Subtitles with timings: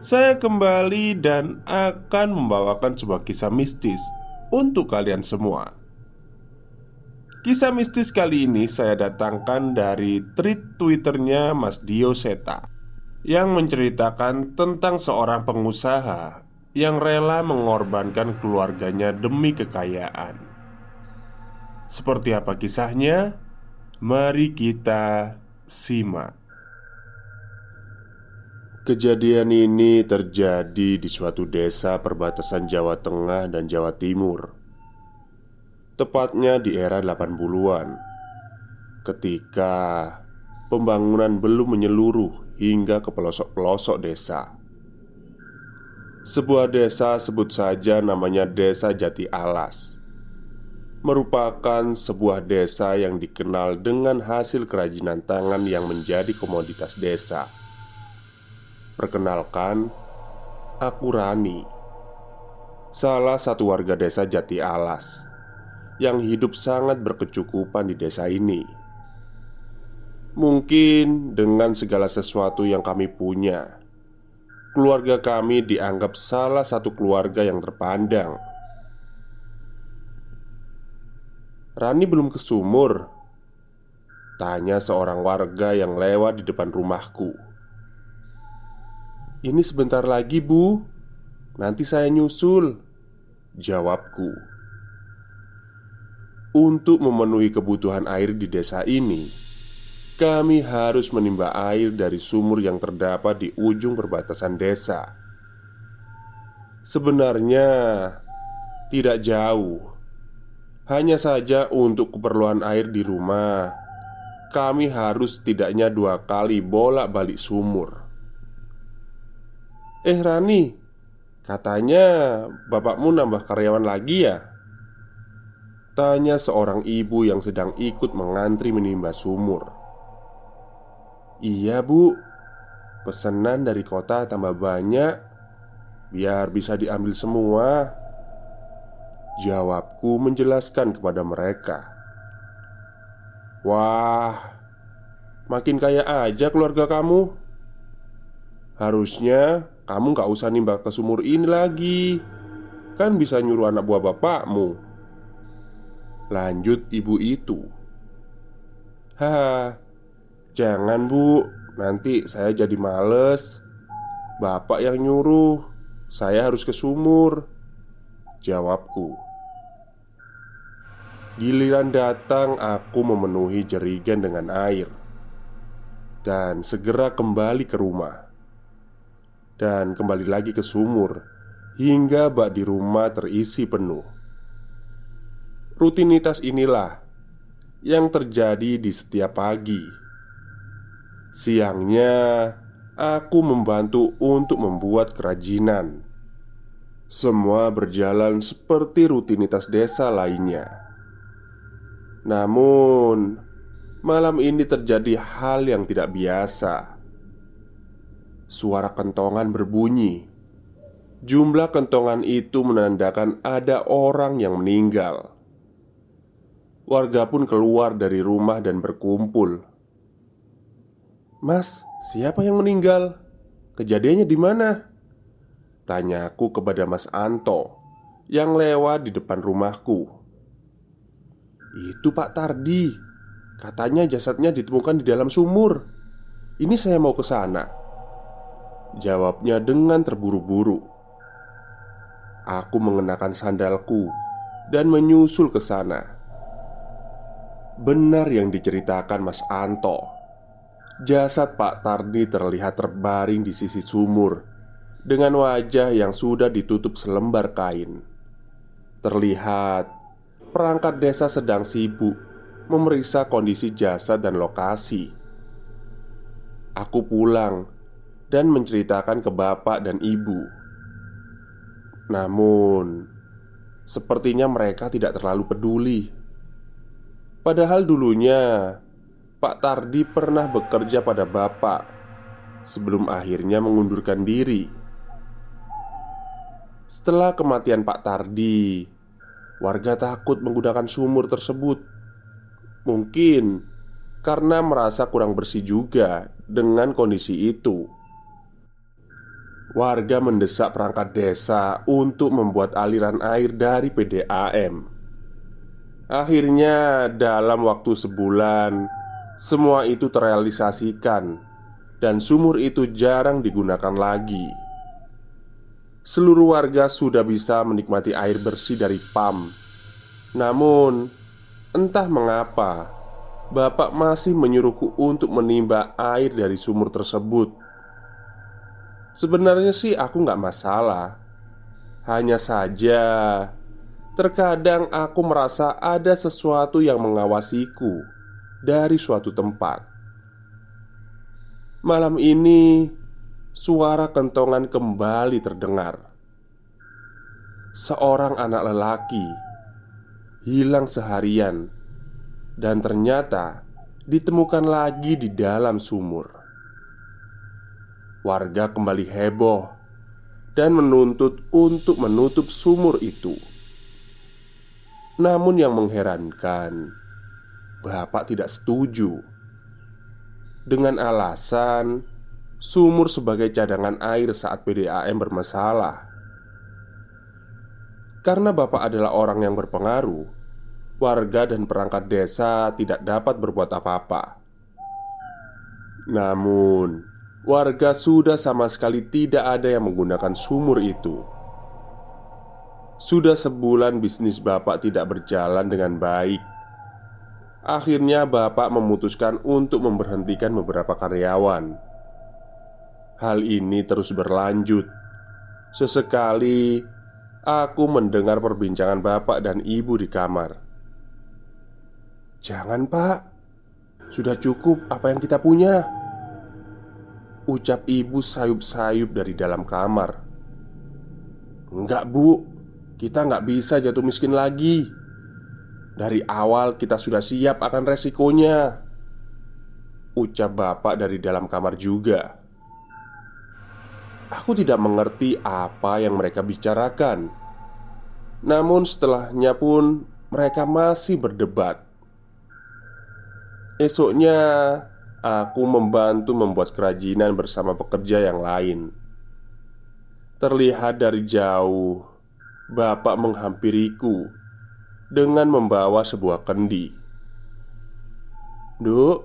[0.00, 4.00] saya kembali dan akan membawakan sebuah kisah mistis
[4.52, 5.72] untuk kalian semua.
[7.46, 12.66] Kisah mistis kali ini saya datangkan dari tweet Twitternya Mas Dio Seta
[13.22, 16.42] yang menceritakan tentang seorang pengusaha
[16.74, 20.36] yang rela mengorbankan keluarganya demi kekayaan.
[21.86, 23.38] Seperti apa kisahnya?
[24.02, 26.45] Mari kita simak.
[28.86, 34.54] Kejadian ini terjadi di suatu desa perbatasan Jawa Tengah dan Jawa Timur.
[35.98, 37.98] Tepatnya di era 80-an
[39.02, 39.74] Ketika
[40.70, 44.54] pembangunan belum menyeluruh hingga ke pelosok-pelosok desa.
[46.22, 49.98] Sebuah desa sebut saja namanya Desa Jati Alas.
[51.02, 57.65] Merupakan sebuah desa yang dikenal dengan hasil kerajinan tangan yang menjadi komoditas desa
[58.96, 59.92] Perkenalkan,
[60.80, 61.60] aku Rani
[62.96, 65.28] Salah satu warga desa Jati Alas
[66.00, 68.64] Yang hidup sangat berkecukupan di desa ini.
[70.32, 73.76] Mungkin dengan segala sesuatu yang kami punya
[74.72, 78.40] Keluarga kami dianggap salah satu keluarga yang terpandang.
[81.76, 83.12] Rani belum ke sumur
[84.40, 87.45] Tanya seorang warga yang lewat di depan rumahku
[89.44, 90.80] ini sebentar lagi, Bu.
[91.60, 92.80] Nanti saya nyusul.
[93.56, 94.32] Jawabku.
[96.56, 99.28] Untuk memenuhi kebutuhan air di desa ini,
[100.16, 105.12] kami harus menimba air dari sumur yang terdapat di ujung perbatasan desa.
[106.80, 107.68] Sebenarnya
[108.88, 109.96] tidak jauh,
[110.88, 113.74] hanya saja untuk keperluan air di rumah,
[114.54, 118.05] kami harus setidaknya dua kali bolak-balik sumur.
[120.06, 120.70] Eh Rani
[121.42, 122.06] Katanya
[122.70, 124.42] bapakmu nambah karyawan lagi ya?
[125.94, 129.70] Tanya seorang ibu yang sedang ikut mengantri menimba sumur.
[131.38, 132.18] Iya bu.
[133.06, 135.14] Pesanan dari kota tambah banyak.
[136.10, 137.94] Biar bisa diambil semua.
[139.46, 141.94] Jawabku menjelaskan kepada mereka.
[143.62, 144.56] Wah
[145.46, 147.30] Makin kaya aja keluarga kamu.
[148.82, 152.18] Harusnya kamu gak usah nimba ke sumur ini lagi.
[152.98, 154.74] Kan bisa nyuruh anak buah bapakmu.
[156.26, 157.70] Lanjut ibu itu.
[159.14, 159.78] Haha
[160.58, 161.46] Jangan bu.
[161.78, 163.62] Nanti saya jadi males.
[164.42, 165.62] Bapak yang nyuruh.
[166.10, 167.46] Saya harus ke sumur.
[168.42, 169.14] Jawabku.
[171.38, 174.90] Giliran datang aku memenuhi jerigen dengan air.
[176.26, 178.25] Dan segera kembali ke rumah
[179.56, 181.24] dan kembali lagi ke sumur
[181.80, 184.04] hingga bak di rumah terisi penuh.
[185.76, 187.04] Rutinitas inilah
[187.84, 189.84] yang terjadi di setiap pagi.
[191.36, 192.48] Siangnya,
[192.96, 196.00] aku membantu untuk membuat kerajinan.
[197.06, 200.64] Semua berjalan seperti rutinitas desa lainnya.
[202.24, 203.38] Namun,
[204.00, 206.95] malam ini terjadi hal yang tidak biasa.
[208.46, 210.22] Suara kentongan berbunyi.
[211.26, 215.34] Jumlah kentongan itu menandakan ada orang yang meninggal.
[216.86, 219.66] Warga pun keluar dari rumah dan berkumpul.
[221.42, 221.82] "Mas,
[222.14, 223.18] siapa yang meninggal?
[223.74, 224.86] Kejadiannya di mana?"
[225.82, 227.82] Tanyaku kepada Mas Anto
[228.30, 230.06] yang lewat di depan rumahku.
[231.90, 232.94] "Itu Pak Tardi.
[233.58, 235.90] Katanya jasadnya ditemukan di dalam sumur.
[236.62, 237.75] Ini saya mau ke sana."
[238.96, 240.80] Jawabnya dengan terburu-buru.
[242.48, 244.08] Aku mengenakan sandalku
[244.72, 246.16] dan menyusul ke sana.
[247.76, 250.00] Benar yang diceritakan Mas Anto
[251.04, 254.48] Jasad Pak Tardi terlihat terbaring di sisi sumur
[255.04, 258.00] Dengan wajah yang sudah ditutup selembar kain
[259.04, 259.92] Terlihat
[260.56, 262.16] perangkat desa sedang sibuk
[262.72, 265.12] Memeriksa kondisi jasad dan lokasi
[266.72, 267.75] Aku pulang
[268.28, 270.46] dan menceritakan ke bapak dan ibu.
[272.10, 273.16] Namun
[273.86, 276.00] Sepertinya mereka tidak terlalu peduli.
[277.46, 278.74] Padahal dulunya
[279.38, 281.94] Pak Tardi pernah bekerja pada bapak
[282.66, 284.66] Sebelum akhirnya mengundurkan diri.
[286.90, 288.82] Setelah kematian Pak Tardi
[289.62, 291.78] Warga takut menggunakan sumur tersebut.
[292.90, 293.62] Mungkin
[294.26, 297.95] karena merasa kurang bersih juga dengan kondisi itu
[299.76, 304.88] Warga mendesak perangkat desa untuk membuat aliran air dari PDAM
[306.08, 308.88] Akhirnya, dalam waktu sebulan,
[309.36, 311.36] semua itu terrealisasikan,
[312.00, 314.48] dan sumur itu jarang digunakan lagi.
[316.06, 319.50] Seluruh warga sudah bisa menikmati air bersih dari PAM.
[320.38, 321.10] Namun,
[321.74, 322.96] entah mengapa
[323.46, 327.65] Bapak masih menyuruhku untuk menimba air dari sumur tersebut.
[329.16, 331.16] Sebenarnya sih aku nggak masalah,
[332.04, 333.02] hanya saja
[334.16, 338.00] Terkadang aku merasa ada sesuatu yang mengawasiku
[338.64, 339.84] dari suatu tempat.
[341.84, 342.88] Malam ini,
[343.52, 346.00] suara kentongan kembali terdengar.
[347.76, 349.26] Seorang anak lelaki
[350.48, 351.68] hilang seharian
[352.56, 353.68] dan ternyata
[354.08, 356.35] ditemukan lagi di dalam sumur.
[358.26, 359.70] Warga kembali heboh
[360.58, 363.38] dan menuntut untuk menutup sumur itu.
[365.14, 366.90] Namun yang mengherankan,
[367.86, 369.22] Bapak tidak setuju
[370.66, 372.02] dengan alasan
[372.58, 376.10] sumur sebagai cadangan air saat PDAM bermasalah.
[378.26, 380.26] Karena Bapak adalah orang yang berpengaruh,
[380.98, 384.42] warga dan perangkat desa tidak dapat berbuat apa-apa.
[386.10, 387.15] Namun,
[387.46, 391.22] warga sudah sama sekali tidak ada yang menggunakan sumur itu.
[392.98, 396.42] Sudah sebulan bisnis bapak tidak berjalan dengan baik.
[397.66, 401.76] Akhirnya, bapak memutuskan untuk memberhentikan beberapa karyawan.
[403.20, 404.86] Hal ini terus berlanjut.
[405.74, 406.78] Sesekali
[407.42, 410.56] aku mendengar perbincangan bapak dan ibu di kamar.
[412.40, 413.18] "Jangan, Pak.
[414.14, 416.05] Sudah cukup apa yang kita punya."
[417.46, 420.18] Ucap ibu sayup-sayup dari dalam kamar.
[421.70, 422.42] "Enggak, Bu.
[422.96, 424.88] Kita nggak bisa jatuh miskin lagi.
[425.96, 428.84] Dari awal kita sudah siap akan resikonya.
[430.16, 432.40] Ucap bapak dari dalam kamar juga.
[434.26, 437.30] Aku tidak mengerti apa yang mereka bicarakan.
[438.42, 441.84] Namun setelahnya pun mereka masih berdebat.
[443.76, 444.38] Esoknya
[445.24, 448.92] aku membantu membuat kerajinan bersama pekerja yang lain
[450.36, 452.04] Terlihat dari jauh
[452.66, 454.26] Bapak menghampiriku
[455.06, 456.90] dengan membawa sebuah kendi.
[458.82, 459.22] "Duk,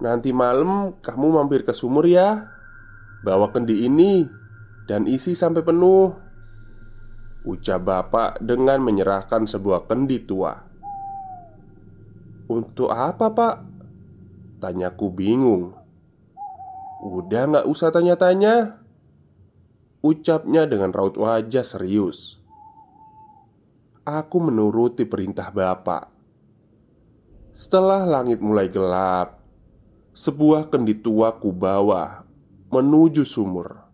[0.00, 2.48] nanti malam kamu mampir ke sumur ya.
[3.20, 4.24] Bawa kendi ini
[4.88, 6.16] dan isi sampai penuh."
[7.44, 10.56] Ucap bapak dengan menyerahkan sebuah kendi tua.
[12.48, 13.73] "Untuk apa, Pak?"
[14.64, 15.76] Tanyaku bingung.
[17.04, 18.80] "Udah nggak usah tanya-tanya."
[20.00, 22.40] Ucapnya dengan raut wajah serius.
[24.08, 26.12] Aku menuruti perintah Bapak.
[27.52, 29.40] Setelah langit mulai gelap,
[30.16, 32.24] sebuah kendi tua bawa
[32.72, 33.84] menuju sumur.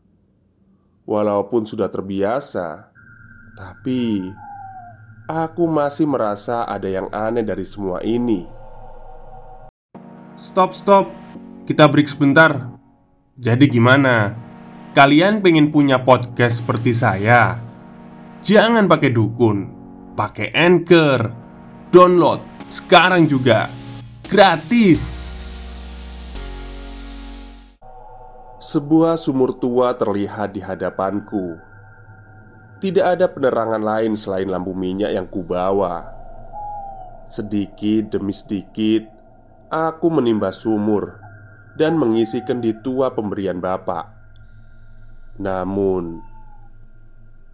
[1.07, 2.91] Walaupun sudah terbiasa,
[3.55, 4.31] tapi
[5.31, 8.60] aku masih merasa ada yang aneh dari semua ini.
[10.39, 11.11] Stop, stop.
[11.67, 12.71] Kita break sebentar.
[13.41, 14.35] Jadi gimana?
[14.91, 17.63] Kalian pengen punya podcast seperti saya?
[18.43, 19.59] Jangan pakai dukun,
[20.19, 21.31] pakai Anchor.
[21.91, 23.71] Download sekarang juga.
[24.27, 25.27] Gratis.
[28.63, 31.59] Sebuah sumur tua terlihat di hadapanku.
[32.81, 36.07] Tidak ada penerangan lain selain lampu minyak yang kubawa.
[37.29, 39.20] Sedikit demi sedikit,
[39.71, 41.23] aku menimba sumur
[41.79, 44.11] dan mengisi kendi tua pemberian bapak.
[45.39, 46.19] Namun,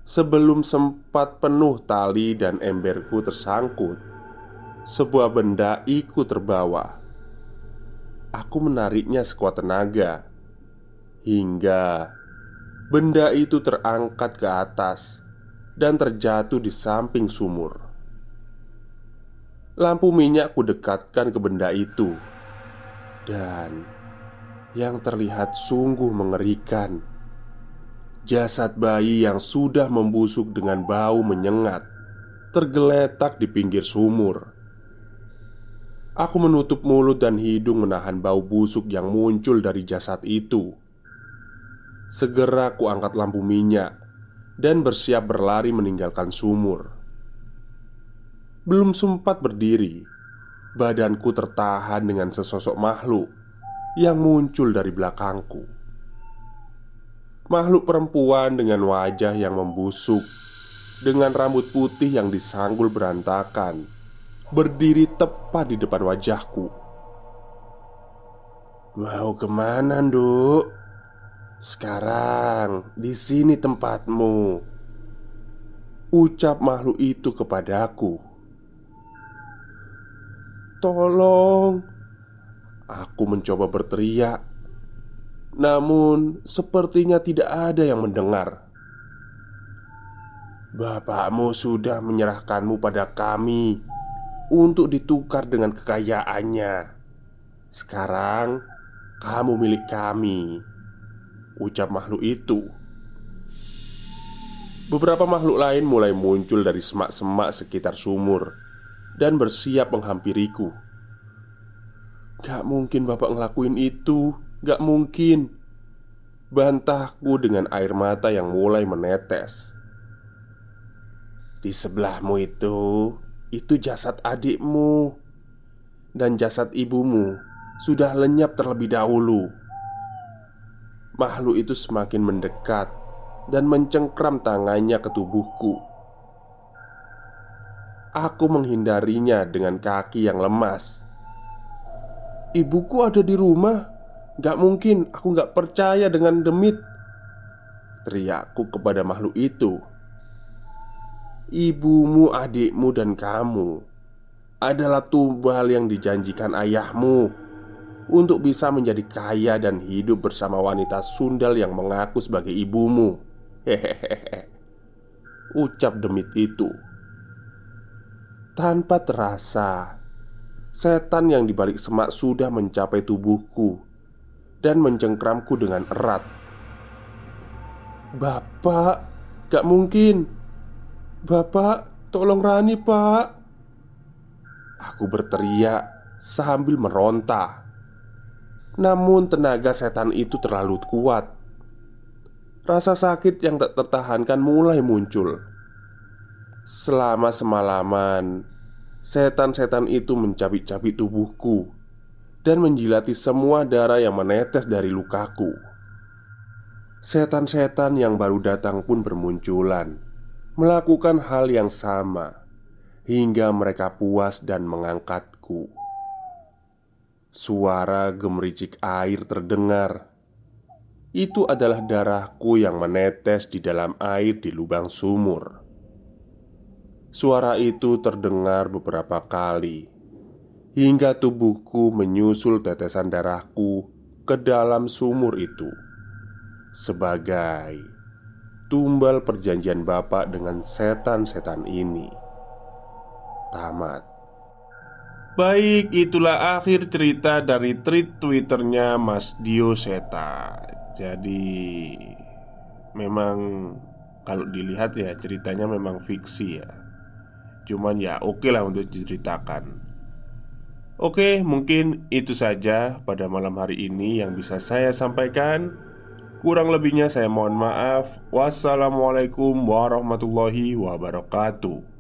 [0.03, 4.01] sebelum sempat penuh tali dan emberku tersangkut,
[4.89, 6.99] sebuah benda ikut terbawa.
[8.33, 10.29] Aku menariknya sekuat tenaga
[11.23, 12.11] hingga
[12.89, 15.21] benda itu terangkat ke atas
[15.77, 17.86] dan terjatuh di samping sumur.
[19.77, 22.17] Lampu minyak kudekatkan ke benda itu,
[23.29, 23.85] dan
[24.73, 27.05] yang terlihat sungguh mengerikan.
[28.25, 31.85] Jasad bayi yang sudah membusuk dengan bau menyengat
[32.57, 34.57] tergeletak di pinggir sumur.
[36.17, 40.73] Aku menutup mulut dan hidung menahan bau busuk yang muncul dari jasad itu.
[42.09, 43.93] Segera ku angkat lampu minyak
[44.57, 46.96] dan bersiap berlari meninggalkan sumur.
[48.67, 50.03] Belum sempat berdiri,
[50.75, 53.31] badanku tertahan dengan sesosok makhluk
[53.95, 55.63] yang muncul dari belakangku.
[57.47, 60.27] Makhluk perempuan dengan wajah yang membusuk,
[60.99, 63.87] dengan rambut putih yang disanggul berantakan,
[64.51, 66.67] berdiri tepat di depan wajahku.
[68.99, 70.75] "Mau ke mana, Nduk?"
[71.63, 74.59] "Sekarang di sini tempatmu,"
[76.11, 78.26] ucap makhluk itu kepadaku.
[80.81, 81.83] "Tolong!"
[82.87, 84.47] Aku mencoba berteriak,
[85.59, 88.63] namun sepertinya tidak ada yang mendengar.
[90.77, 93.81] Bapakmu sudah menyerahkanmu pada kami
[94.53, 96.95] untuk ditukar dengan kekayaannya.
[97.73, 98.61] Sekarang
[99.19, 100.61] kamu milik kami,
[101.59, 102.69] ucap makhluk itu.
[104.87, 108.66] Beberapa makhluk lain mulai muncul dari semak-semak sekitar sumur
[109.17, 110.73] dan bersiap menghampiriku.
[112.45, 114.37] Gak mungkin bapak ngelakuin itu.
[114.61, 115.57] Gak mungkin.
[116.53, 119.75] Bantahku dengan air mata yang mulai menetes.
[121.59, 123.11] Di sebelahmu itu
[123.51, 125.17] Itu jasad adikmu.
[126.13, 127.35] Dan jasad ibumu
[127.83, 129.49] Sudah lenyap terlebih dahulu.
[131.17, 132.93] Makhluk itu semakin mendekat
[133.49, 135.96] Dan mencengkram tangannya ke tubuhku
[138.17, 141.05] Aku menghindarinya dengan kaki yang lemas.
[142.57, 143.93] Ibuku ada di rumah.
[144.41, 146.81] Gak mungkin aku gak percaya dengan demit.
[148.09, 149.77] Teriakku kepada makhluk itu.
[151.53, 153.85] Ibumu, adikmu, dan kamu
[154.59, 157.31] Adalah tumbal yang dijanjikan ayahmu
[158.11, 163.21] Untuk bisa menjadi kaya dan hidup bersama wanita sundal yang mengaku sebagai ibumu.
[163.69, 164.49] Hehehe.
[165.53, 166.86] Ucap demit itu
[168.57, 170.01] Tanpa terasa
[170.73, 173.85] Setan yang dibalik semak sudah mencapai tubuhku
[174.65, 176.25] dan mencengkramku dengan erat.
[178.17, 178.95] "Bapak,
[179.53, 180.25] gak mungkin!
[181.21, 183.25] Bapak, tolong Rani, Pak!"
[184.89, 187.61] Aku berteriak sambil meronta.
[188.81, 191.29] Namun, tenaga setan itu terlalu kuat.
[192.65, 195.56] Rasa sakit yang tak tertahankan mulai muncul.
[196.67, 198.43] Selama semalaman,
[199.07, 201.71] Setan-setan itu mencabik-cabik tubuhku
[202.43, 205.55] dan menjilati semua darah yang menetes dari lukaku.
[207.07, 210.03] Setan-setan yang baru datang pun bermunculan,
[210.59, 212.43] melakukan hal yang sama
[213.07, 215.71] hingga mereka puas dan mengangkatku.
[217.31, 220.11] Suara gemericik air terdengar.
[221.15, 225.66] Itu adalah darahku yang menetes di dalam air di lubang sumur.
[227.17, 229.89] Suara itu terdengar beberapa kali
[230.77, 233.89] hingga tubuhku menyusul tetesan darahku
[234.29, 235.65] ke dalam sumur itu
[236.77, 237.81] sebagai
[238.69, 242.13] tumbal perjanjian Bapak dengan setan-setan ini.
[243.49, 244.05] Tamat.
[245.41, 250.53] Baik, itulah akhir cerita dari tweet Twitternya Mas Dio Seta.
[250.93, 251.97] Jadi,
[252.93, 253.37] memang
[254.29, 256.86] kalau dilihat ya ceritanya memang fiksi ya
[257.67, 259.87] Cuman ya oke lah untuk diceritakan
[260.97, 265.77] Oke, mungkin itu saja pada malam hari ini yang bisa saya sampaikan.
[266.41, 268.17] Kurang lebihnya saya mohon maaf.
[268.33, 271.96] Wassalamualaikum warahmatullahi wabarakatuh.